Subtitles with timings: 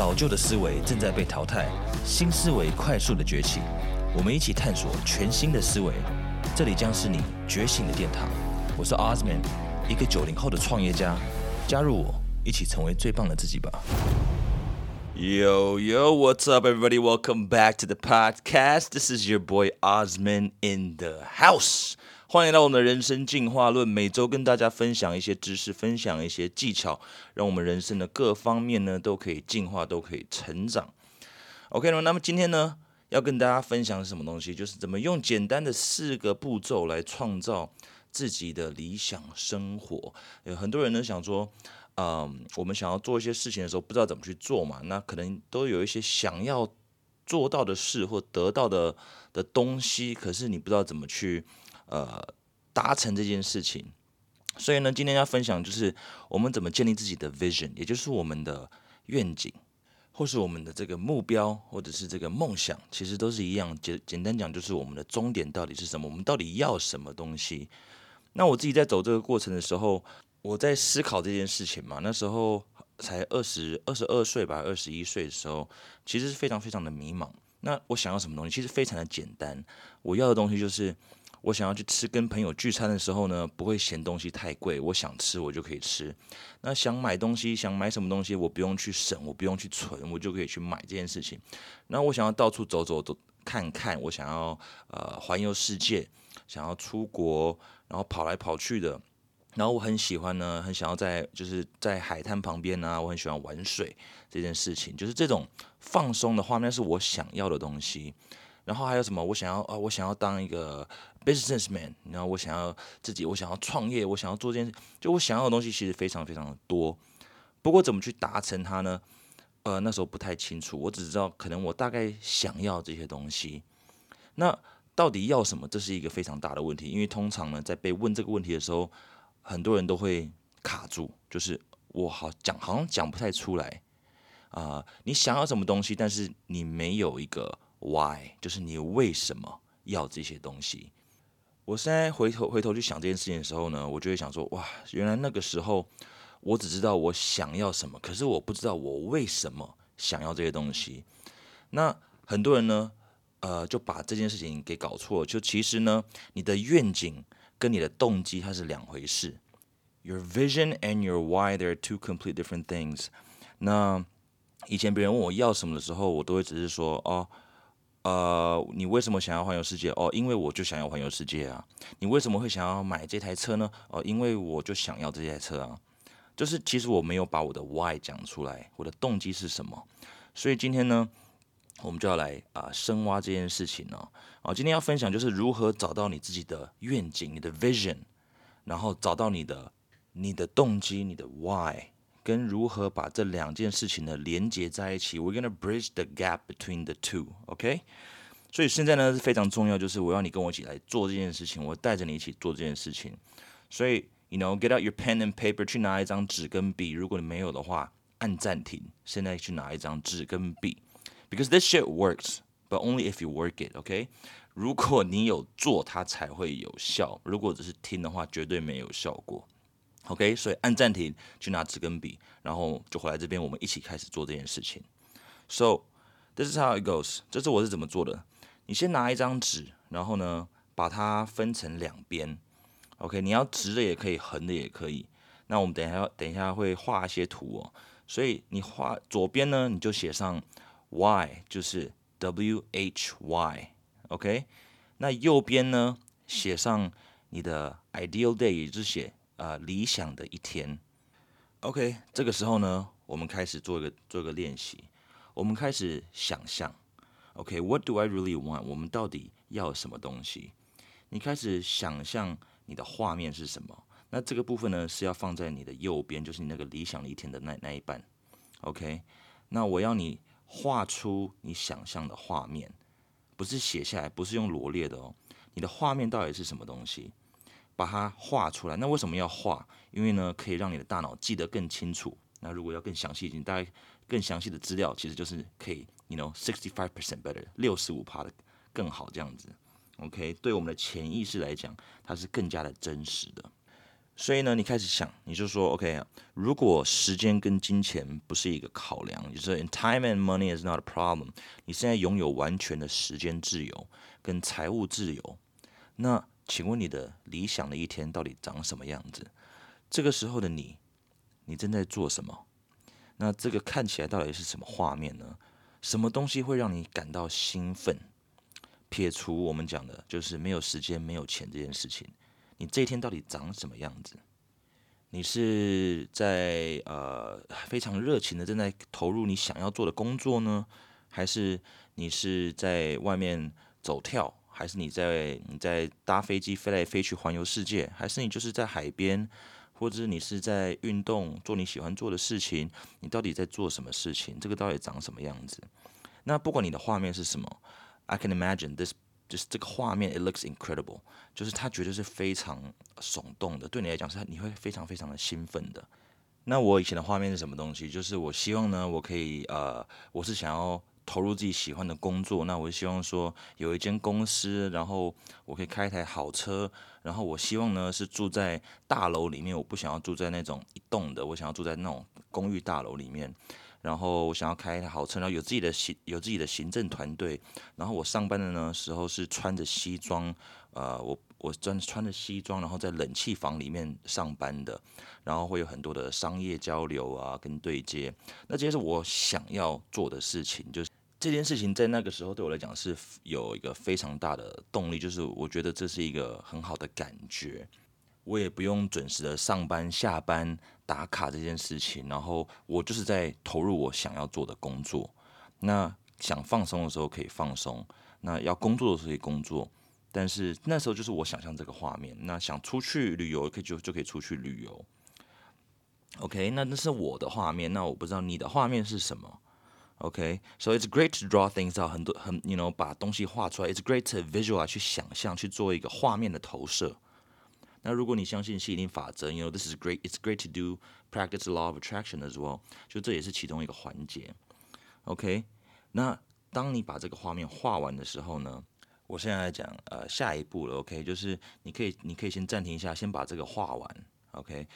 [0.00, 1.68] 老旧的思维正在被淘汰，
[2.06, 3.60] 新思维快速的崛起。
[4.16, 5.92] 我们一起探索全新的思维，
[6.56, 8.26] 这里将是你觉醒的殿堂。
[8.78, 9.42] 我是 Osman，
[9.90, 11.14] 一个九零后的创业家。
[11.68, 13.70] 加入我，一起成为最棒的自己吧。
[15.14, 16.98] Yo, yo, what's up, everybody?
[16.98, 18.92] Welcome back to the podcast.
[18.92, 21.92] This is your boy Osman in the house.
[22.32, 27.00] 欢迎来到我们的人生进化论，每周跟大家分享一些知识，分享一些技巧，
[27.34, 30.94] 让我们人生的各方面呢都可以进化，都可以成长。
[31.70, 32.76] OK 那么今天呢
[33.08, 34.54] 要跟大家分享什么东西？
[34.54, 37.68] 就是怎么用简单的四个步骤来创造
[38.12, 40.14] 自己的理想生活。
[40.44, 41.50] 有很多人呢想说，
[41.96, 44.80] 嗯，我们想要做一些事情的时候，不知道怎么去做嘛？
[44.84, 46.72] 那可能都有一些想要
[47.26, 48.94] 做到的事或得到的
[49.32, 51.44] 的东西，可是你不知道怎么去。
[51.90, 52.22] 呃，
[52.72, 53.92] 达成这件事情，
[54.56, 55.92] 所以呢，今天要分享就是
[56.28, 58.70] 我们怎么建立自己的 vision，也就是我们的
[59.06, 59.52] 愿景，
[60.12, 63.76] 或是我们的这个目标，或者是这个梦想，其实都是一样。
[63.82, 66.06] 简简单讲，就是我们的终点到底是什么？
[66.06, 67.68] 我们到底要什么东西？
[68.34, 70.04] 那我自己在走这个过程的时候，
[70.42, 71.98] 我在思考这件事情嘛。
[72.00, 72.64] 那时候
[73.00, 75.68] 才二十二十二岁吧，二十一岁的时候，
[76.06, 77.28] 其实是非常非常的迷茫。
[77.62, 78.54] 那我想要什么东西？
[78.54, 79.64] 其实非常的简单，
[80.02, 80.94] 我要的东西就是。
[81.42, 86.14] 我想要去吃，跟朋友聚餐的时候呢，不会嫌东西太贵，我想吃我就可以吃。
[86.60, 91.40] 那想买东西，想买什么东西，我不用去省，我不用去存，我就可以去买这件事情。
[91.86, 96.06] 然后我想要到处走走走看看，我想要呃环游世界，
[96.46, 99.00] 想要出国，然后跑来跑去的。
[99.56, 103.96] 然后我很喜欢呢，很想要在就是在海滩旁边啊，我很喜欢玩水
[104.30, 105.48] 这件事情，就是这种
[105.80, 108.14] 放松的画面是我想要的东西。
[108.70, 109.20] 然后还有什么？
[109.24, 110.88] 我想要啊，我想要当一个
[111.24, 116.96] businessman，然后我想要自己，我想要创业，我想要做这件，就我想要的东西其实非常非常的多。
[117.62, 119.00] 不过怎么去达成它呢？
[119.64, 123.60] 呃，那时候不太清楚，我只知道可能我大概想要这些东西。
[124.36, 124.56] 那
[124.94, 125.66] 到底要什么？
[125.66, 128.88] 这是一个非常大的问题，因为通常呢，在被问这个问题的时候，
[129.42, 130.30] 很多人都会
[130.62, 133.82] 卡住，就是我好讲，好像讲不太出来
[134.50, 134.86] 啊。
[135.02, 137.58] 你想要什么东西，但是你没有一个。
[137.80, 138.32] Why？
[138.40, 140.92] 就是你为什么要这些东西？
[141.64, 145.88] 我现在回头回头去想这件事情的时候呢，我就会想说：哇，原来那个时候
[146.40, 151.04] 我只知道我想要什么，可是我不知道我为什么想要这些东西。
[151.70, 151.96] 那
[152.26, 152.92] 很多人呢，
[153.40, 155.24] 呃，就把这件事情给搞错。
[155.24, 156.04] 就其实呢，
[156.34, 157.24] 你的愿景
[157.58, 159.38] 跟你的动机它是两回事。
[160.02, 163.06] Your vision and your why they're two complete different things。
[163.58, 164.04] 那
[164.66, 167.26] 以前别人问我要什么的时候，我都会只是说：哦。
[168.02, 169.90] 呃，你为什么想要环游世界？
[169.90, 171.62] 哦，因为我就想要环游世界啊。
[171.98, 173.70] 你为什么会想要买这台车呢？
[173.88, 175.78] 哦，因为我就想要这台车啊。
[176.34, 179.86] 就是其实我没有把我的 why 讲出来，我的动机是什么。
[180.34, 181.06] 所以今天呢，
[181.82, 184.08] 我们就要来啊深挖这件事情呢。
[184.42, 187.98] 哦，今天要分享就是如何找到你自己的愿景，你的 vision，
[188.64, 189.70] 然后找到你的
[190.12, 191.76] 你的动机，你的 why。
[192.22, 197.80] 跟如何把这两件事情呢连接在一起？We're gonna bridge the gap between the two，OK？
[198.52, 203.16] 所以现在呢是非常重要，就是我要你跟我一起来做这件事情，我带着你一起做这件事情。
[203.70, 206.90] 所以，you know，get out your pen and paper，去拿一张纸跟笔。
[206.90, 210.76] 如果你没有的话，按暂停，现在去拿一张纸跟笔
[211.30, 214.08] ，because this shit works，but only if you work it，OK？
[214.52, 219.46] 如果你有做，它才会有效；如果只是听的话，绝对没有效果。
[220.10, 224.82] OK，所以按暂停，去拿纸跟笔，然后就回来这边，我们一起开始做这件事情。
[225.48, 225.82] So
[226.34, 227.20] this is how it goes。
[227.30, 228.24] 这是我是怎么做的？
[228.66, 232.36] 你先拿一张纸，然后呢，把它分成两边。
[232.98, 235.06] OK，你要直的也可以，横的也可以。
[235.46, 237.72] 那我们等一下，等一下会画一些图哦。
[238.08, 240.42] 所以你画左边呢，你就写上
[240.88, 243.74] Y，就是 W H Y。
[244.08, 244.44] OK，
[244.98, 245.96] 那右边呢，
[246.26, 246.90] 写上
[247.28, 249.12] 你的 Ideal Day，也就是写。
[249.40, 250.78] 啊，理想的一天。
[251.60, 254.84] OK，这个时候呢，我们开始做一个做一个练习。
[255.32, 256.70] 我们开始想象。
[257.32, 258.62] OK，What do I really want？
[258.62, 260.52] 我们到底要什么东西？
[261.08, 263.84] 你开始想象你的画面是什么？
[264.10, 268.02] 那这个部分呢，是要放在你的右边，就是你那个理想的一天的那那一半。
[268.60, 269.00] OK，
[269.48, 272.70] 那我要你画出你想象的画面，
[273.36, 275.14] 不是写下来，不是用罗列的哦。
[275.54, 277.10] 你的画面到底是什么东西？
[277.80, 278.76] 把它画出来。
[278.76, 279.66] 那为什么要画？
[279.90, 282.14] 因为呢，可以让你的大脑记得更清楚。
[282.40, 283.66] 那如果要更详细，一点大概
[284.06, 288.30] 更详细的资料，其实就是可以，you know sixty five percent better，六十五趴的
[288.72, 289.48] 更好这样子。
[289.96, 291.74] OK，对我们的潜意识来讲，
[292.04, 293.42] 它是更加的真实的。
[294.16, 296.02] 所以呢，你开始想，你就说，OK，
[296.34, 301.28] 如果时间跟金钱不是一个考量，就是 time and money is not a problem，
[301.64, 303.88] 你现在拥有完全的时间自由
[304.20, 305.38] 跟财务自由，
[305.96, 309.24] 那请问你的理想的一天到底长什么样子？
[309.88, 310.76] 这个时候的你，
[311.44, 312.44] 你正在做什么？
[313.18, 315.38] 那这个看起来到底是什么画面呢？
[315.80, 317.96] 什么东西会让你感到兴奋？
[318.88, 322.04] 撇除我们讲的，就是没有时间、没有钱这件事情。
[322.56, 324.16] 你这一天到底长什么样子？
[325.10, 330.66] 你是在呃非常热情的正在投入你想要做的工作呢，
[331.08, 331.60] 还是
[331.94, 339.26] 你是在外面走跳，还是你在你在搭飞机飞来飞去环游世界，还是你就是在海边，
[339.72, 342.70] 或者你是在运动做你喜欢做的事情？
[343.00, 344.38] 你到底在做什么事情？
[344.38, 345.58] 这个到底长什么样子？
[346.24, 347.50] 那不管你的画面是什么
[348.04, 348.92] ，I can imagine this。
[349.26, 351.00] 就是这个画面，it looks incredible，
[351.34, 352.60] 就是它绝对是非常
[352.98, 355.82] 耸动的，对你来讲是你会非常非常的兴奋的。
[356.42, 357.88] 那我以前的画面是什么东西？
[357.88, 362.44] 就是我希望呢，我可以呃，我是想要投入自己喜欢的工作。
[362.44, 365.14] 那我希望说有一间公司，然后
[365.44, 366.70] 我可以开一台好车，
[367.02, 373.34] 然后我希望呢是住在大楼里面，我不想要住在那种一栋的，我想要住在那种公寓大楼里面。
[373.82, 377.40] 然后我想要开一台好车，然后有自己的行有自己的行政团队。
[377.76, 380.34] 然后我上班的呢时候是穿着西装，
[380.72, 384.80] 呃，我我穿穿着西装，然后在冷气房里面上班的。
[385.22, 388.12] 然后会有很多的商业交流啊，跟对接。
[388.48, 390.90] 那这些是我想要做的事情，就是
[391.20, 397.68] 这件事情在那个时候对我来讲是有一个非常大的动力，就是我觉得这是一个很好的感觉。
[398.24, 405.08] 我也不用准时的上班下班打卡这件事情，然后我就是在投入我想要做的工作。
[405.58, 407.86] 那想放松的时候可以放松，
[408.22, 409.70] 那要工作的时候可以工作。
[410.12, 412.16] 但是那时候就是我想象这个画面。
[412.20, 414.84] 那想出去旅游可以就就可以出去旅游。
[416.18, 417.72] OK，那那是我的画面。
[417.72, 419.40] 那我不知道你的画面是什么。
[419.98, 423.70] OK，so it's great to draw things out，很多很 you know 把东西画出来。
[423.70, 426.96] It's great to visualize 去想象去做一个画面的投射。
[427.82, 430.00] 那如果你相信吸引力法则，you know this is great.
[430.00, 430.78] It's great to do
[431.10, 432.60] practice law of attraction as well.
[432.88, 434.34] 就这也是其中一个环节。
[435.04, 435.44] OK，
[435.92, 436.18] 那
[436.50, 438.64] 当你把这个画面画完的时候呢，
[439.10, 440.76] 我现在来讲呃下一步了。
[440.76, 444.06] OK，就是你可以你可以先暂停一下，先把这个画完。
[444.32, 444.66] OK，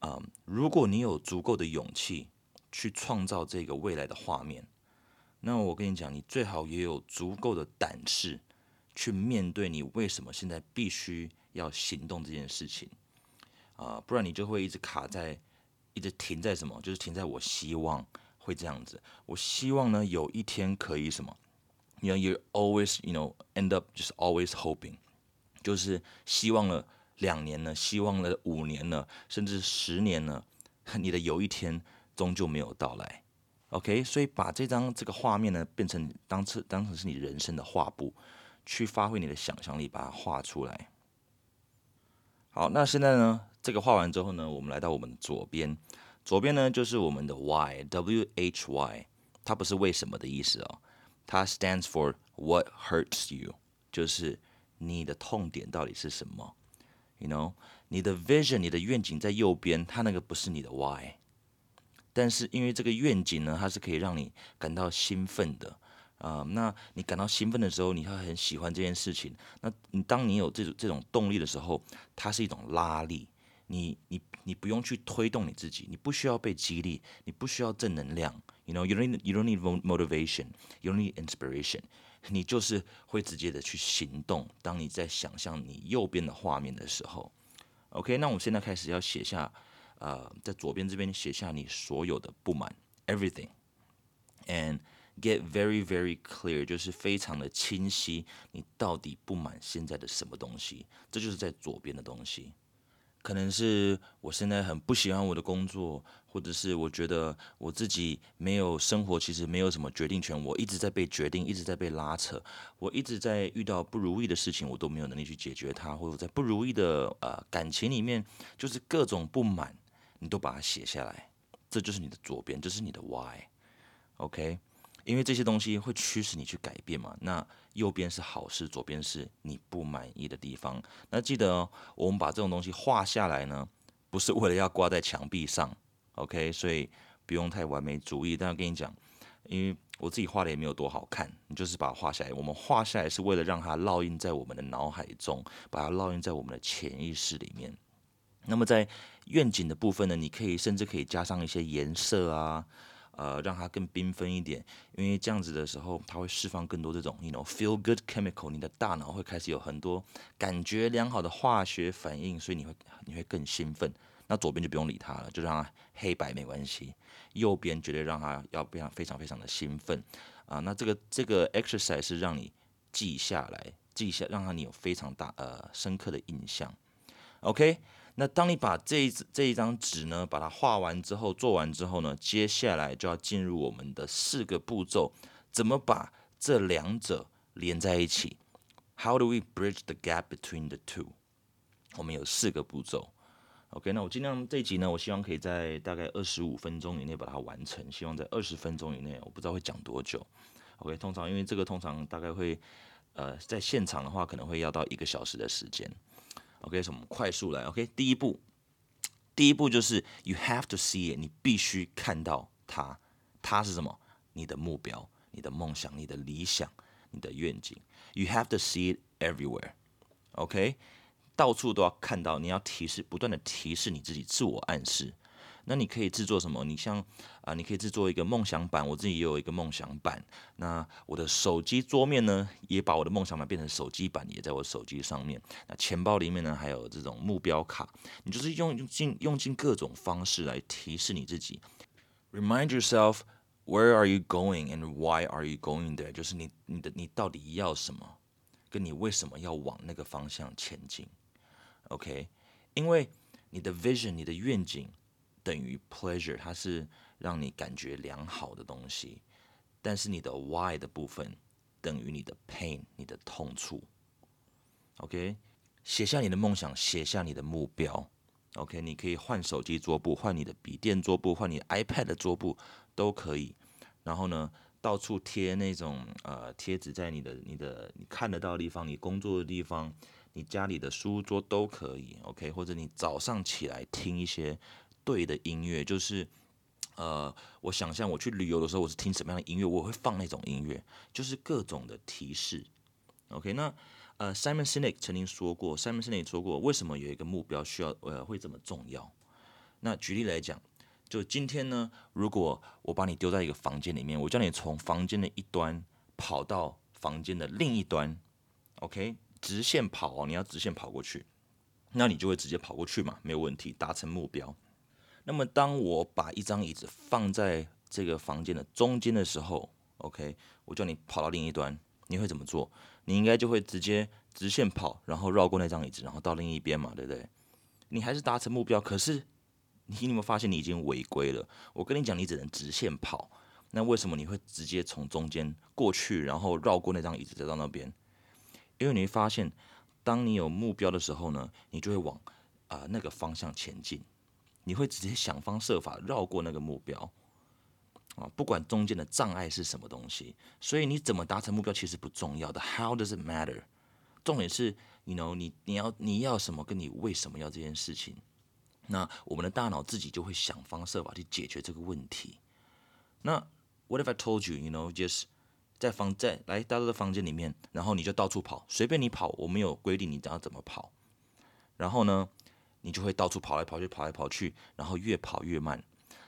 [0.00, 2.28] 嗯，如果你有足够的勇气
[2.70, 4.64] 去创造这个未来的画面，
[5.40, 8.38] 那我跟你讲，你最好也有足够的胆识
[8.94, 11.30] 去面对你为什么现在必须。
[11.52, 12.88] 要行动这件事情
[13.74, 15.36] 啊，不然你就会一直卡在，
[15.94, 16.80] 一直停在什么？
[16.80, 18.06] 就是停在我希望
[18.38, 19.02] 会这样子。
[19.26, 21.36] 我希望呢，有一天可以什么
[22.00, 24.96] ？You know, you always, you know, end up just always hoping，
[25.62, 26.86] 就是希望了
[27.18, 30.44] 两年呢，希望了五年呢，甚至十年呢，
[30.98, 31.82] 你的有一天
[32.16, 33.22] 终究没有到来。
[33.68, 38.12] OK，所以把这张这个画面呢，变成当成当成是你人生的画布，
[38.66, 40.90] 去发挥你的想象力，把它画出来。
[42.50, 43.40] 好，那现在呢？
[43.62, 45.76] 这个画完之后呢，我们来到我们左边，
[46.24, 49.06] 左边呢就是我们的 Y W H Y，
[49.44, 50.78] 它不是为什么的意思哦，
[51.30, 53.54] 它 stands for What hurts you，
[53.92, 54.36] 就是
[54.78, 56.56] 你的痛点到底是什么
[57.18, 57.52] ？You know，
[57.86, 61.12] 你的 vision，你的愿景在右边，它那个不是你的 Why，
[62.12, 65.76] 但是因为这个愿景呢，它是可以让你感到兴奋的。
[66.18, 69.32] 啊，那你感到兴奋的时候，你会很喜欢这件事情。
[69.60, 71.80] 那你当你有这种这种动力的时候，
[72.16, 73.28] 它是一种拉力。
[73.72, 78.34] 你你你不用去推动你自己，你不需要被激励，你不需要正能量。
[78.64, 80.46] You know, you don't need, you don't need motivation,
[80.80, 81.80] you don't need inspiration。
[82.28, 84.48] 你就是会直接的去行动。
[84.60, 87.30] 当你在想象你右边的画面的时候
[87.90, 89.52] ，OK，那我们现在开始要写下，
[90.00, 92.74] 呃，在左边这边写下你所有的不满
[93.06, 94.80] ，everything，and
[95.20, 100.86] Get very very clear，就是非常的清晰，你到底不满现在的什么东西？
[101.10, 102.54] 这就是在左边的东西，
[103.22, 112.42] 可能是我现在很不喜欢我的工作，或者是我觉得我自己没有生活，其实没有什么决定权，我一直在被决定，一直在被拉扯，
[112.78, 118.24] 我一直在遇到不如意的事情，我都没有能力去解决它，或者在不如意的呃感情里面，
[118.56, 119.76] 就是各种不满，
[120.18, 121.28] 你都把它写下来，
[121.68, 124.58] 这就是你的左边，这是你的 Why，OK。
[125.10, 127.16] 因为这些东西会驱使你去改变嘛？
[127.20, 130.80] 那右边是好事，左边是你不满意的地方。
[131.10, 133.68] 那记得哦，我们把这种东西画下来呢，
[134.08, 135.76] 不是为了要挂在墙壁上
[136.14, 136.52] ，OK？
[136.52, 136.88] 所以
[137.26, 138.36] 不用太完美主义。
[138.36, 138.94] 但我跟你讲，
[139.46, 142.32] 因为我自己画的也没有多好看，你就是把它画下来。
[142.32, 147.76] 我们画下来是为了让它烙印在我们的脑海中，把它烙印在我们的潜意识里面。
[148.46, 148.86] 那么在
[149.26, 152.64] 愿景的部分呢，你可以甚至可以加上一些颜色啊，
[153.20, 154.64] 呃，让它更缤纷一点，
[154.96, 160.02] 因为这样子的时候，它会释放更多这种，you know feel good chemical，你的大脑会开始有很多
[160.38, 162.74] 感觉良好的化学反应，所以你会
[163.04, 163.92] 你会更兴奋。
[164.26, 166.94] 那左边就不用理它了，就让它黑白没关系。
[167.34, 170.02] 右边绝对让它要非常非常非常的兴奋
[170.46, 170.58] 啊！
[170.60, 172.50] 那这个这个 exercise 是让你
[172.90, 176.74] 记下来，记下让它你有非常大呃深刻的印象。
[177.40, 177.78] OK，
[178.16, 185.10] 那当你把这一这一张纸呢，把它画完之后，做完之后呢，接下来就要进入我们的四个步骤，
[185.50, 188.36] 怎么把这两者连在一起
[188.98, 191.06] ？How do we bridge the gap between the two？
[191.96, 193.08] 我们有四个步骤。
[193.70, 197.90] OK，那我尽量这一集呢，我希望可以在大概二十五分钟以内把它完成。
[197.90, 200.24] 希望在二十分钟以内，我不知道会讲多久。
[200.78, 202.58] OK，通常因为这个通常大概会，
[203.14, 205.90] 呃，在现场的话可能会要到一个小时的时间。
[206.60, 207.62] OK，什么快速来。
[207.64, 208.40] OK，第一步，
[209.34, 212.98] 第一步就是 You have to see it，你必须看到它。
[213.42, 213.98] 它是什么？
[214.32, 216.72] 你的目标、你的梦想、你的理想、
[217.10, 217.80] 你的愿景。
[218.14, 219.72] You have to see it everywhere。
[220.32, 220.76] OK。
[221.36, 225.14] 到处都要看到，你要提示，不断的提示你自己，自我暗示。
[225.70, 226.64] 那你可以制作什么？
[226.64, 226.98] 你像
[227.42, 230.20] 啊，你可以制作一个梦想版，我自己也有一个梦想版。
[230.56, 235.40] 那我的手机桌面呢，也把我的梦想版变成手机版，也在我手机上面。
[235.68, 237.88] 那钱包里面呢，还有这种目标卡。
[238.24, 241.60] 你就是用用尽用尽各种方式来提示你自己。
[242.32, 243.20] Remind yourself
[243.64, 246.10] where are you going and why are you going there？
[246.10, 248.18] 就是你你的你到底要什么，
[248.68, 251.06] 跟你为什么要往那个方向前进。
[251.90, 252.28] OK，
[252.74, 253.08] 因为
[253.50, 254.88] 你的 vision，你的愿景
[255.42, 256.86] 等于 pleasure，它是
[257.18, 259.22] 让你感觉良好的东西。
[259.82, 261.36] 但是你的 why 的部分
[261.80, 263.82] 等于你的 pain，你的痛处。
[264.98, 265.36] OK，
[265.82, 268.10] 写下你的梦想，写下你的目标。
[268.54, 272.56] OK，你可以换手机桌布，换你的笔电桌布，换你 iPad 的桌布
[272.94, 273.54] 都可以。
[274.02, 279.92] 然后呢，到处贴那种呃贴纸，在你的你的你看得到的地方，你工作的地方。
[280.32, 284.56] 你家里的书桌都可以，OK，或者你早上起来听一些
[285.10, 286.24] 对的音乐，就是，
[286.94, 290.80] 呃，我想象我去旅游的时候，我是听什么样的音乐，我会放那种音乐，
[291.12, 292.64] 就是各种的提示
[293.30, 293.52] ，OK。
[293.54, 293.74] 那
[294.18, 299.12] 呃，Simon Sinek 曾经说过，Simon Sinek 说过，为什么有一个目标需要呃会这么重要？
[299.80, 300.62] 那举例来讲，
[301.08, 305.84] 就今天呢，如果我把你丢在一个房间里面，我叫你从房间的一端
[306.16, 308.16] 跑到房间的另一端
[308.76, 309.16] ，OK。
[309.40, 311.24] 直线跑哦，你要直线跑过去，
[311.92, 314.54] 那你就会直接跑过去嘛，没有问题，达成目标。
[315.30, 322.68] 那么当我把一张椅子放在这个房间的中间的时候，OK，我叫你跑到另一端，你会怎么做？
[323.04, 327.28] 你应该就会直接直线跑，然后绕过那张椅子，然后到另一边嘛，对不对？
[327.90, 329.22] 你还是达成目标，可是
[329.86, 331.48] 你有没有发现你已经违规了？
[331.74, 333.30] 我跟你讲，你只能直线跑，
[333.70, 337.92] 那为什么你会直接从中间过去，然后绕过那张椅子再到那边？
[338.78, 339.52] 因为你会发现，
[340.02, 342.20] 当你有目标的时候呢，你就会往
[342.66, 344.02] 啊那个方向前进，
[344.64, 347.10] 你会直接想方设法绕过那个目标
[348.16, 350.34] 啊，不管中间的障碍是什么东西。
[350.60, 353.62] 所以你怎么达成目标其实不重要的，How does it matter？
[354.22, 358.16] 重点是，you know，你你要你要什么，跟你为什么要这件事情。
[358.86, 362.38] 那我们的大脑自己就会想方设法去解决这个问题。
[363.22, 363.46] 那
[363.88, 365.24] What if I told you，you know，just
[365.78, 370.92] 在房在来到这个房间里面，然后你就到处跑，随便你跑，我没有规定你要怎么跑。
[371.76, 372.28] 然后呢，
[372.82, 375.82] 你就会到处跑来跑去，跑来跑去，然后越跑越慢。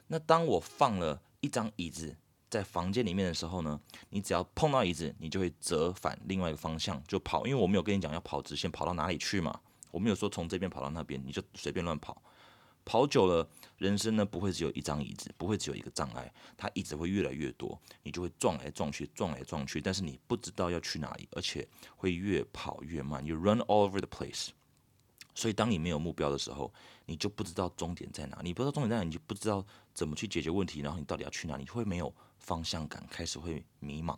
[0.07, 2.15] 那当我放了一张椅子
[2.51, 3.81] 在房间里面的时候呢，
[4.11, 9.59] 你只要碰到椅子，你就会折返另外一个方向就跑，因为我没有跟你讲要跑直线跑到哪里去嘛，
[9.91, 12.23] 我没有说从这边跑到那边，你就随便乱跑。
[12.85, 24.49] 跑久了，人生呢不会只有一张椅子，不会只有一个障碍，它一直会越来越多，你就会撞来撞去，撞来撞去，但是你不知道要去哪里，而且会越跑越慢，you run all over the place。
[25.35, 26.73] 所以当你没有目标的时候，
[27.07, 34.17] 你就不知道终点在哪，你不知道终点在哪，你就不知道怎么去解决问题，然后你到底要去哪里，会没有方向感，开始会迷茫。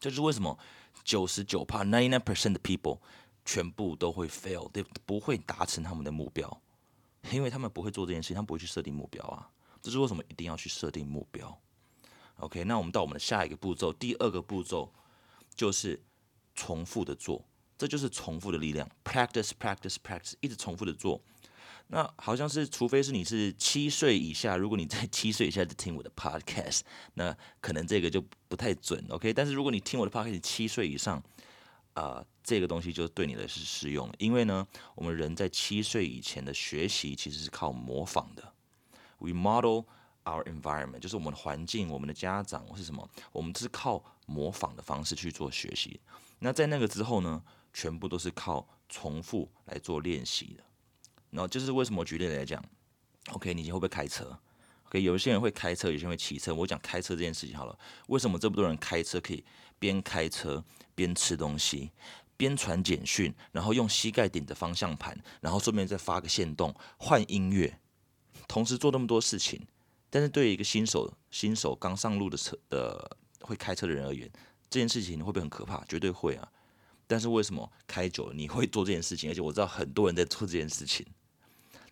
[0.00, 0.58] 这就是为什么
[1.04, 2.98] 九十九帕 ninety nine percent 的 people
[3.44, 6.60] 全部都会 fail，对，不会达成他们的目标。
[7.30, 9.48] 因为他们不会做这件事情，他们不会去设定目标啊。
[9.80, 11.56] 这是为什么一定要去设定目标
[12.38, 14.92] ？OK，那我们到我们的下一个步骤，第二个步骤
[15.54, 16.02] 就是
[16.54, 17.44] 重复的做，
[17.82, 18.88] 这就是重复的力量。
[19.02, 21.20] Practice，practice，practice，一直重复的做。
[21.88, 26.82] 那好像是，除非是你是七岁以下，如果你在七岁以下就听我的 Podcast，
[27.14, 29.04] 那可能这个就不太准。
[29.08, 31.20] OK，但是如果你听我的 Podcast 七岁以上，
[31.94, 38.54] 啊，这个东西就对你的是适用，因为呢，我们人在七岁以前的学习其实是靠模仿的。
[39.18, 39.86] We model
[40.22, 43.10] our environment，就是我们的环境、我们的家长是什么？
[43.32, 46.00] 我们是靠模仿的方式去做学习。
[46.38, 50.64] 那在那个之后呢，全部都是靠重复来做练习的。
[51.30, 52.62] 然后就是为什么举例来讲
[53.30, 54.38] ，OK，你今天会不会开车
[54.86, 56.54] ？OK，有些人会开车，有些人会骑车。
[56.54, 59.44] 我讲开车这件事情好了，为什么这么多人开车可以
[59.78, 60.62] 边开车？
[60.94, 61.90] 边吃东西，
[62.36, 67.78] 边传简讯，然后用膝盖顶着方向盘，然后顺便再发个线动，换音乐，
[68.46, 69.66] 同时做那么多事情。
[70.10, 74.30] 但是对于一个新手、新手刚上路的车的会开车的人而言，
[74.68, 75.82] 这件事情会不会很可怕？
[75.86, 76.52] 绝对会啊！
[77.12, 79.30] 但是为什么开久了你会做这件事情？
[79.30, 81.06] 而且我知道很多人在做这件事情，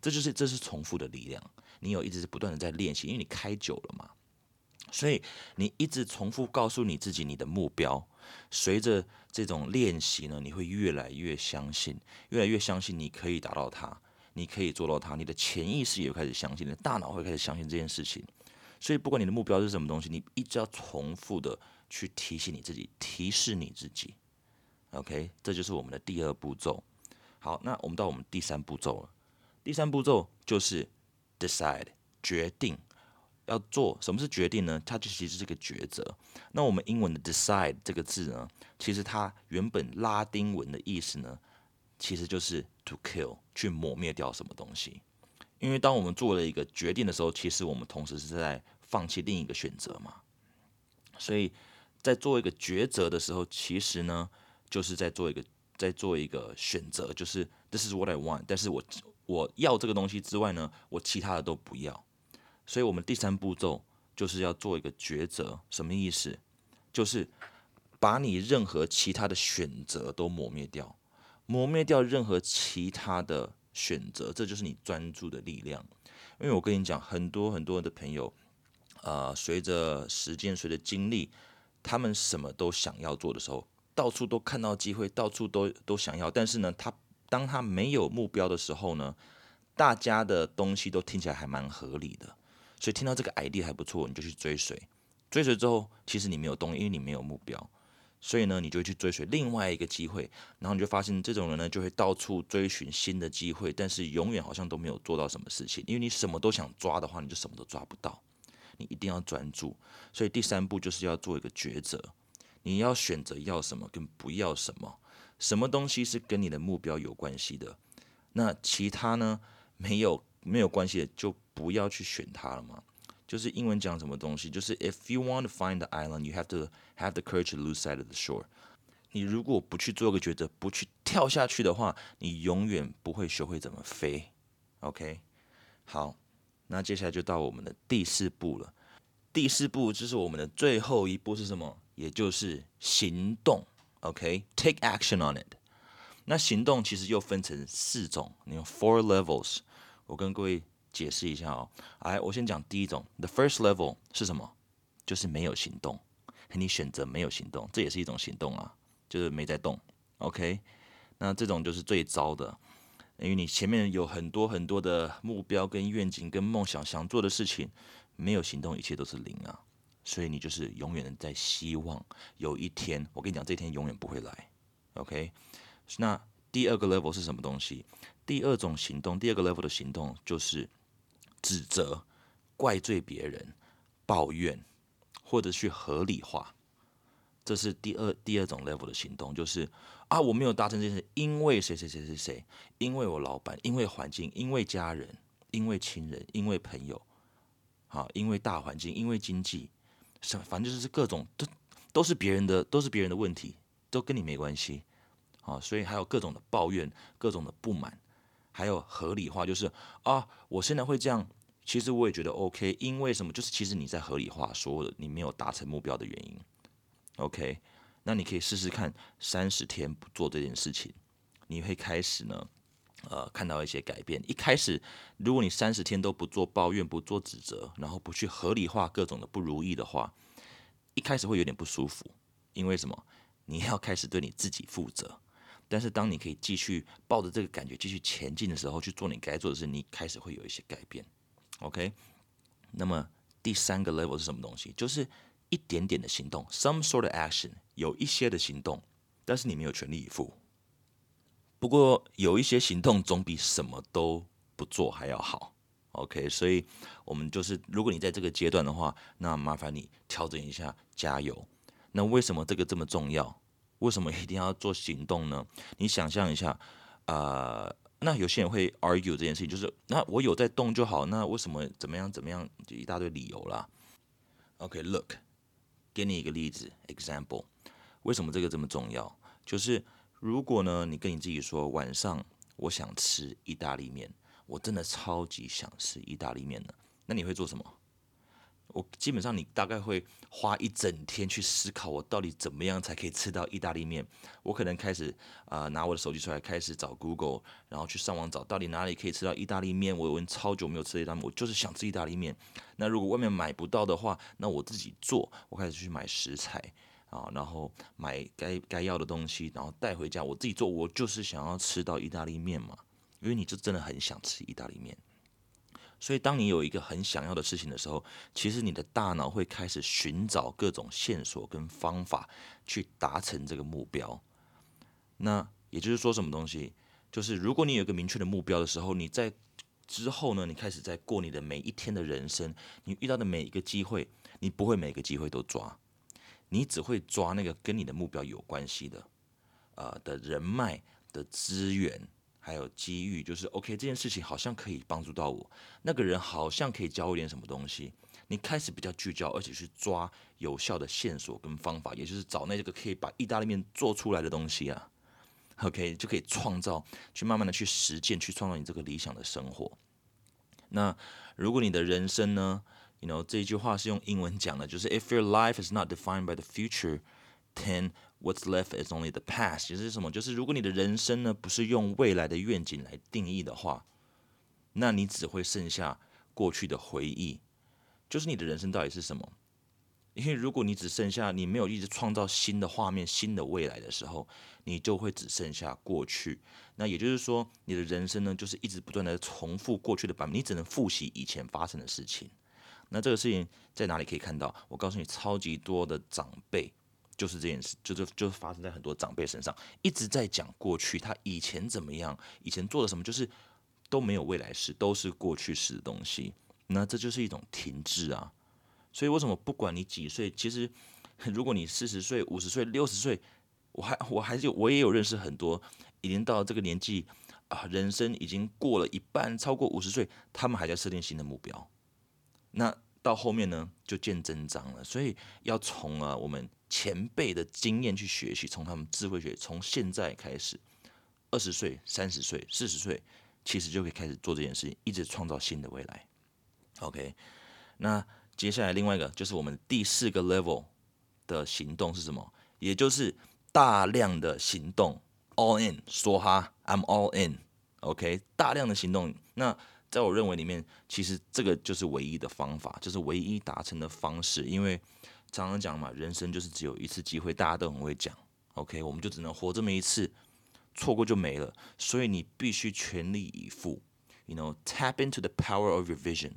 [0.01, 1.43] 这就是这是重复的力量。
[1.81, 4.09] 你有一直是不断的在练习，因为你开久了嘛。
[4.91, 5.23] 所以
[5.57, 8.03] 你一直重复告诉你自己你的目标，
[8.51, 12.01] 随着这种练习呢，你会越来越相信，
[12.31, 13.95] 越来越相信你可以达到它，
[14.33, 18.25] 你可以做到它，你的潜意识也开始相信，你的大脑会开始相信这件事情。
[18.81, 21.57] 所以不管你的目标是什么东西，你一直要重复的
[21.91, 24.15] 去提醒你自己，提示你自己。
[24.91, 26.83] OK，这就是我们的第二步骤。
[27.39, 29.11] 好，那我们到我们第三步骤了。
[29.63, 30.89] 第三步骤就是
[31.39, 31.87] decide
[32.23, 32.79] 决定。
[33.47, 34.81] 要做什么是决定呢？
[34.87, 36.17] 它就其实是个抉择。
[36.53, 41.37] 那我们英文的 decide 这个字呢，其实它原本拉丁文的意思呢，
[41.99, 45.03] 其实就是 to kill，去抹灭掉什么东西。
[45.59, 50.21] 因为当我们做了一个决定的时候，其实我们同时是在放弃另一个选择嘛。
[51.19, 51.53] 所以
[52.01, 54.31] 在做一个抉择的时候，其实呢，
[54.71, 55.45] 就是在做一个
[55.77, 58.83] 在做一个选择，就是 this is what I want，但是我
[59.27, 62.05] 我要这个东西之外呢，我其他的都不要。
[62.67, 63.85] 所以，我们第三步骤
[64.15, 66.39] 就是要做一个抉择，什么意思？
[66.93, 67.29] 就是
[67.99, 70.97] 把你任何其他的选择都磨灭掉，
[71.47, 75.85] 磨灭掉任何其他的选择，这就是你专注的力量。
[76.41, 78.33] 因为我跟你讲，很多很多的朋友，
[79.03, 81.29] 呃，随着时间，随着经历，
[81.83, 83.67] 他们什么都想要做的时候，
[84.01, 86.91] 到处都看到机会，到处都都想要，但是呢，他
[87.29, 89.15] 当他没有目标的时候呢，
[89.77, 92.35] 大家的东西都听起来还蛮合理的。
[92.81, 94.89] 所以听到这个 idea 还不错，你就去追随。
[95.31, 97.71] 追随之后，其实你没有动力，因为你没有目标。
[98.23, 105.85] 所以呢，你就去追随另外一个机会，然后你就发现这种人呢，就会到处追寻新的机会，但是永远好像都没有做到什么事情。
[105.87, 108.19] 因为你什么都想抓的话，你就什么都抓不到。
[108.79, 109.77] 你一定要专注。
[110.11, 112.03] 所以第三步就是要做一个抉择，
[112.63, 114.99] 你要选择要什么跟不要什么，
[115.39, 117.79] 什么东西是跟你的目标有关系的，
[118.33, 119.41] 那其他呢
[119.77, 120.25] 没有。
[120.43, 122.83] 没有关系的，就不要去选它了嘛。
[123.27, 127.75] 就是英文讲什么东西，就是 If you want to find the island, you have to have the courage to lose
[127.75, 128.45] sight of the shore。
[129.13, 134.31] 你如果不去做个抉择，不去跳下去的话，你永远不会学会怎么飞。
[134.81, 135.21] OK，
[135.85, 136.17] 好，
[136.69, 138.73] 那接下来就到我们的第四步了。
[139.35, 141.79] 第四步就是我们的最后一步是什么？
[142.01, 143.63] 也就是行动。
[144.01, 145.55] OK，take action on it。
[146.25, 149.59] 那行动其实又分成四种，你用 four levels。
[150.07, 151.69] 我跟各位解释一下哦，
[152.01, 154.51] 来，我先讲第一种，the first level 是什么？
[155.05, 156.01] 就是没有行动，
[156.53, 158.75] 你选择没有行动，这也是一种行动啊，
[159.09, 159.79] 就是没在动。
[160.19, 160.59] OK，
[161.19, 162.57] 那这种就是最糟的，
[163.19, 167.69] 因为你前面有很多很多的目标、跟愿景、跟梦想想做的事情，
[168.17, 169.61] 没有行动，一切都是零啊，
[170.05, 172.05] 所以你就是永远的在希望
[172.39, 174.49] 有一天，我跟你讲，这一天永远不会来。
[174.95, 175.31] OK，
[175.99, 177.85] 那第二个 level 是什么东西？
[178.27, 180.69] 第二种行动，第二个 level 的行动就是
[181.43, 182.03] 指责、
[182.57, 183.55] 怪罪别人、
[184.07, 184.65] 抱怨，
[185.23, 186.55] 或者去合理化。
[187.45, 189.69] 这是第二第二种 level 的行动，就是
[190.09, 192.45] 啊，我没有达成这件事，因为谁谁谁谁谁，
[192.79, 195.09] 因为我老板，因为环境，因为家人，
[195.51, 197.01] 因为亲人，因为朋友，
[197.89, 199.69] 好，因为大环境，因为经济，
[200.23, 201.47] 什反正就是各种都
[201.93, 203.55] 都是别人的，都是别人的问题，
[203.91, 204.83] 都跟你没关系。
[205.43, 207.99] 啊，所以还有各种的抱怨，各种的不满。
[208.53, 209.71] 还有合理化，就是
[210.03, 211.27] 啊，我现在会这样，
[211.65, 213.33] 其实我也觉得 OK，因为什么？
[213.33, 216.39] 就是其实你在合理化所有的你没有达成目标的原因。
[217.17, 217.59] OK，
[218.03, 220.93] 那你可以试试看三十天不做这件事情，
[221.47, 222.47] 你会开始呢，
[223.09, 224.23] 呃，看到一些改变。
[224.29, 224.83] 一开始，
[225.17, 230.13] 如果你三十天都不做抱怨、不做指责，然后不去合理化各种的不如意的话，
[230.95, 232.05] 一开始会有点不舒服，
[232.53, 233.07] 因为什么？
[233.47, 235.21] 你要开始对你自己负责。
[235.67, 241.05] 但是当你可以继续抱着这个感觉继续前进的时候，去做你该做的事，你开始会有一些改变。
[241.61, 241.93] OK，
[242.73, 243.09] 那么
[243.43, 244.75] 第三个 level 是什么东西？
[244.77, 245.07] 就是
[245.49, 248.83] 一点点的行动，some sort of action，有一些的行动
[249.25, 250.37] 但是你没有全力以赴。
[251.61, 255.55] 不过有一些行动总比什么都不做还要好。
[255.93, 256.65] OK，所以
[257.05, 261.47] 我们就是，如果你在这个阶段的话，那麻烦你调整一下，加油。
[261.93, 263.41] 那为什么这个这么重要？
[263.81, 265.47] 为什么一定要做行动呢？
[265.79, 266.59] 你想象一下，
[267.07, 273.69] 呃，那有些人会 argue 这件事情，就是那我有在动就好，那为什么怎么样怎么样，就一大堆理由啦。
[274.59, 275.15] OK，look，
[275.93, 277.45] 给你一个例子，example，
[278.03, 279.19] 为什么这个这么重要？
[279.45, 279.85] 就是
[280.21, 282.25] 如果呢，你跟你自己说晚上
[282.57, 284.09] 我想吃意大利面。
[284.47, 286.75] 我真的超级想吃意大利面的，
[287.07, 287.65] 那你会做什么？
[288.67, 294.05] 我基本上你大概会花一整天去思考，我到底怎么样才可以吃到意大利面。
[294.43, 299.97] 我可能开始啊拿我的手机出来，开始找 Google，然后去上网找到底哪里可以吃到意大利面。
[299.97, 302.37] 我有超久没有吃意大利面，我就是想吃意大利面。
[302.77, 305.31] 那如果外面买不到的话，那我自己做。
[305.49, 306.61] 我开始去买食材
[307.11, 310.69] 啊，然后买该该要的东西，然后带回家，我自己做。
[310.69, 312.77] 我就是想要吃到意大利面嘛。
[313.21, 314.97] 因为你就真的很想吃意大利面，
[316.01, 318.03] 所以当你有一个很想要的事情的时候，
[318.35, 322.27] 其实你的大脑会开始寻找各种线索跟方法
[322.65, 324.19] 去达成这个目标。
[325.19, 326.73] 那也就是说，什么东西？
[327.13, 329.31] 就是如果你有一个明确的目标的时候，你在
[329.87, 335.79] 之后呢，你开始在过你的每一天的人生，你遇到的每一个机会，你不会每个机会都抓，
[336.51, 339.03] 你只会抓那个跟你的目标有关系的，
[339.77, 341.99] 呃的人脉的资源。
[342.43, 345.51] 还有机遇，就是 OK，这件事情好像可以帮助到我。
[345.83, 347.93] 那个人好像可以教我点什么东西。
[348.29, 354.91] 你开始比较聚焦，而且去抓有效的线索跟方法，也就是找那个可以把意大利面做出来的东西啊。
[355.59, 356.83] OK，就可以创造，
[357.13, 359.71] 去慢慢的去实践，去创造你这个理想的生活。
[360.71, 360.97] 那
[361.37, 362.63] 如果你的人生呢
[363.01, 367.01] ，You know，这一句话是用英文讲的，就是 If your life is not defined by the future,
[367.55, 367.91] then
[368.23, 370.11] What's left is only the past，就是什么？
[370.11, 373.87] 就是如果你的人生呢不是用未来的愿景来定义的话，
[374.75, 375.99] 那你只会剩下
[376.35, 377.41] 过去的回忆。
[378.11, 379.33] 就是你的人生到底是什么？
[380.13, 384.29] 因为如果你只剩下你没有一直创造新的画面、新的未来的时候，
[384.65, 386.41] 你就会只剩下过去。
[386.77, 392.29] 那也就是说，你的人生呢就是一直不断的重复过去的版本，你只能复习以前发生的事情。
[392.91, 394.55] 那这个事情在哪里可以看到？
[394.69, 396.71] 我告诉你，超级多的长辈。
[397.17, 403.29] 就是这件事，就是就发生在很多长辈身上，一直在讲过去，他以前怎么样，以前做了什么，就是
[403.91, 406.33] 都没有未来式，都是过去式的东西。
[406.69, 408.33] 那这就是一种停滞啊。
[408.91, 410.71] 所以为什么不管你几岁，其实
[411.27, 413.21] 如果你四十岁、五十岁、六十岁，
[413.73, 415.61] 我还我还是我也有认识很多
[416.01, 417.05] 已经到这个年纪
[417.49, 421.71] 啊，人生已经过了一半，超过五十岁，他们还在设定新的目标。
[422.51, 424.85] 那到后面呢，就见真章了。
[424.85, 426.49] 所以要从啊我们。
[426.73, 430.57] 前辈的经验去学习，从他们智慧学，从现在开始，
[431.33, 433.03] 二十岁、三十岁、四十岁，
[433.45, 436.07] 其实就可以开始做这件事情，一直创造新的未来。
[436.79, 437.13] OK，
[437.79, 440.65] 那接下来另外一个就是我们第四个 level
[441.27, 442.33] 的行动是什么？
[442.61, 443.13] 也就是
[443.51, 445.03] 大量的行动
[445.35, 447.37] ，all in，说哈，I'm all in。
[447.81, 449.59] OK，大量的行动，那
[449.91, 454.81] 在我认为里面，其实这个就是唯一的方法，就是唯一达成的方式，因为。
[455.33, 458.13] 常常讲嘛，人生就是只有一次机会，大家都很会讲。
[458.55, 460.13] OK，我们就只能活这么一次，
[460.75, 461.55] 错过就没了。
[461.79, 463.81] 所以你必须全力以赴
[464.27, 466.33] ，You know，tap into the power of your vision，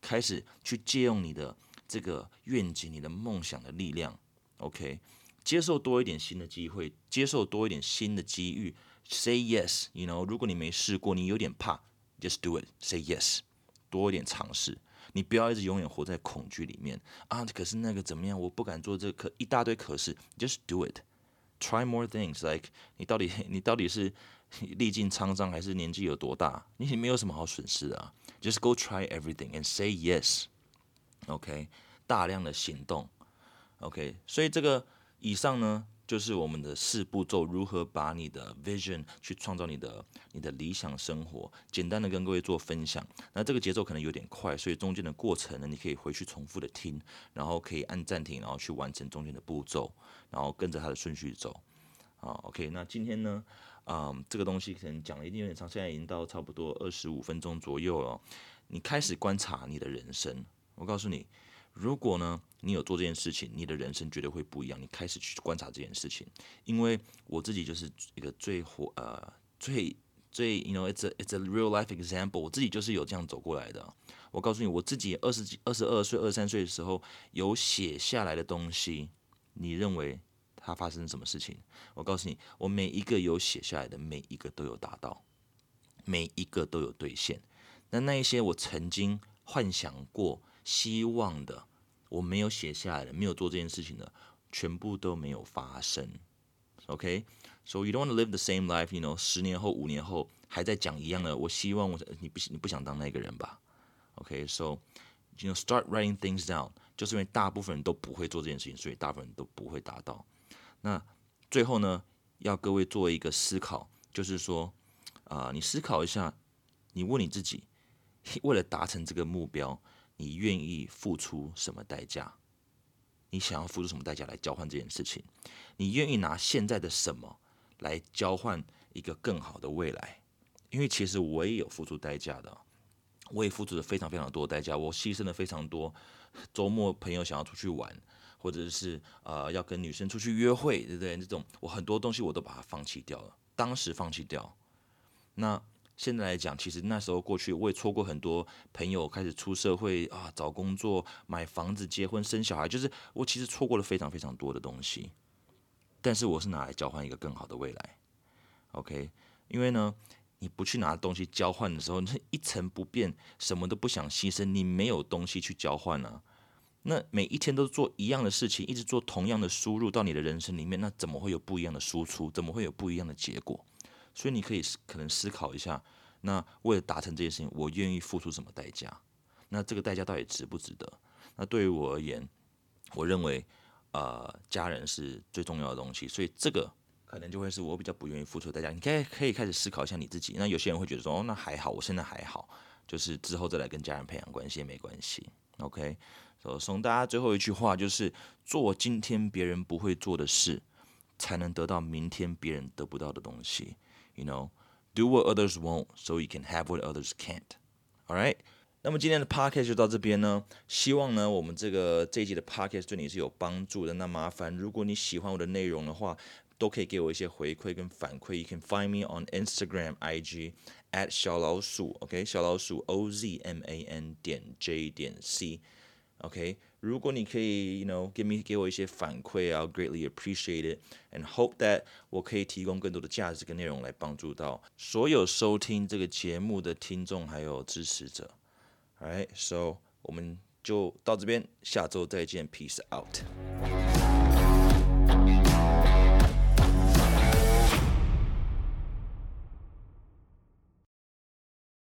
[0.00, 1.54] 开始去借用你的
[1.86, 4.18] 这个愿景、你的梦想的力量。
[4.56, 4.98] OK，
[5.44, 8.74] 接受多一点新的机会，接受多一点新的机遇。
[9.06, 11.82] Say yes，You know，如果你没试过，你有点怕
[12.20, 13.40] ，Just do it，Say yes，
[13.90, 14.78] 多一点尝试。
[15.12, 17.44] 你不要一直永远活在恐惧里面啊！
[17.44, 18.40] 可是那个怎么样？
[18.40, 20.98] 我不敢做这可一大堆可是，just do it,
[21.60, 22.42] try more things.
[22.44, 24.12] Like 你到底 你到底是
[24.60, 26.66] 历尽沧桑还是年纪有多大？
[26.78, 30.46] 你没有什么好损失的啊！Just go try everything and say yes.
[31.26, 31.68] OK，
[32.08, 33.08] 大量的行动。
[33.78, 34.84] OK，所以这个
[35.20, 35.86] 以上呢。
[36.14, 43.04] 就是我们的四步骤，如何把你的 vision 去创造你的你的理想生活，简单的跟各位做分享。
[43.32, 49.92] 那这个节奏可能有点快，所以中间的过程呢，你可以回去重复的听，然后可以按暂停，然后去完成中间的步骤，
[50.30, 51.52] 然后跟着它的顺序走。
[52.18, 53.44] 好，OK，那今天呢，
[53.86, 58.20] 嗯，这个东西可能讲的一定有点长，现在已经到差不多二十五分钟左右了。
[58.68, 60.44] 你开始观察你的人生，
[60.76, 61.26] 我告诉你。
[61.74, 64.80] 如果呢，你有做这件事情，你的人生绝对会不一样。
[64.80, 66.26] 你开始去观察这件事情，
[66.64, 69.94] 因为我自己就是一个最火呃最
[70.30, 72.38] 最，you know，it's a it's a real life example。
[72.38, 73.92] 我自己就是有这样走过来的。
[74.30, 79.08] 我告诉你，我自己二十几、二十二岁、二十三岁的时候有写下来的东西，
[79.54, 80.18] 你认为
[80.56, 81.58] 它发生什么事情。
[81.94, 85.24] 我告诉你，我每一个有写下来的，每一个都有达到，
[86.04, 87.42] 每一个都有兑现。
[87.90, 91.66] 那那一些我曾经幻想过、希望的，
[92.08, 94.12] 我没有写下来的，没有做这件事情的，
[94.50, 96.08] 全部都没有发生。
[96.86, 101.36] OK，so you don't want to live the same life，you know，十年后、五年后还在讲一样的。
[101.36, 103.60] 我希望我你不你不想当那个人吧
[104.16, 104.78] ？OK，so
[105.38, 106.70] you know start writing things down。
[106.96, 110.24] 就是因为大部分人都不会做这件事情，所以大部分人都不会达到。
[110.80, 111.04] 那
[111.50, 112.04] 最后呢，
[112.38, 114.72] 要各位做一个思考，就是说，
[115.24, 116.32] 啊，你思考一下，
[116.92, 117.64] 你问你自己，
[118.44, 119.76] 为了达成这个目标，
[120.16, 122.34] 你愿意付出什么代价？
[123.30, 125.22] 你想要付出什么代价来交换这件事情？
[125.76, 127.40] 你愿意拿现在的什么
[127.80, 130.20] 来交换一个更好的未来？
[130.70, 132.58] 因为其实我也有付出代价的，
[133.30, 135.92] 我也付出了非常非常多代价，我牺牲了非常多。
[136.52, 137.92] 周末朋友想要出去玩，
[138.38, 141.16] 或者是呃要跟女生出去约会，对不对？
[141.16, 144.56] 这种我很多东西我都把它放弃掉了，当时放弃掉。
[145.34, 145.60] 那
[145.96, 155.10] 现在来讲，其实那时候过去我也错过很多朋友开始出社会啊，找工作、买房子、结婚、生小孩，就是我其实错过了非常非常多的东西。
[156.00, 157.96] 但是我是拿来交换一个更好的未来
[158.72, 159.10] ，OK？
[159.48, 159.94] 因为呢。
[160.40, 166.20] 你不去拿东西交换的时候，你一成不变，什么都不想牺牲，你没有东西去交换啊。
[166.82, 172.30] 那每一天都做一样的事情，一直做同样的输入到你的人生里面，那怎么会有不一样的输出？
[172.30, 173.64] 怎么会有不一样的结果？
[174.14, 175.82] 所以你可以可能思考一下，
[176.20, 178.96] 那为了达成这件事情，我愿意付出什么代价？
[179.48, 180.90] 那这个代价到底值不值得？
[181.36, 182.26] 那对于我而言，
[182.94, 183.44] 我认为，
[183.92, 186.72] 呃，家人是最重要的东西，所以这个。
[187.06, 188.74] 可能就会是我比较不愿意付出的代价。
[188.74, 190.34] 你可以可以开始思考一下你自己。
[190.36, 192.48] 那有些人会觉得说，哦，那还好，我现在还好，
[192.88, 195.24] 就是之后再来跟家人培养关系也没关系。
[195.58, 195.96] OK，
[196.42, 198.12] 所以送大家最后一句话就是：
[198.44, 200.60] 做今天别人不会做的事，
[201.16, 203.76] 才能得到明天别人得不到的东西。
[204.15, 204.49] You know,
[204.93, 207.57] do what others won't, so you can have what others can't.
[208.07, 208.35] All right.
[208.81, 210.45] 那么今天的 podcast 就到这边呢。
[210.67, 213.93] 希望呢，我们这个这一集的 podcast 对你是有帮助的。
[213.95, 216.17] 那麻烦，如果你喜欢我的内容的话，
[216.57, 218.35] 都可以给我一些回馈跟反馈。
[218.35, 220.53] You can find me on Instagram, IG
[220.91, 226.57] at 小老鼠，OK，小老鼠 O Z M A N 点 J 点 C，OK。
[226.84, 230.80] 如果你可以，you know, give me 给我一些反馈，I'll greatly appreciate it
[231.12, 238.30] and hope that 我可以提供更多的价值跟内容来帮助到所有收听这个节目的听众还有支持者。
[239.00, 243.83] Alright, so 我们就到这边，下周再见，Peace out。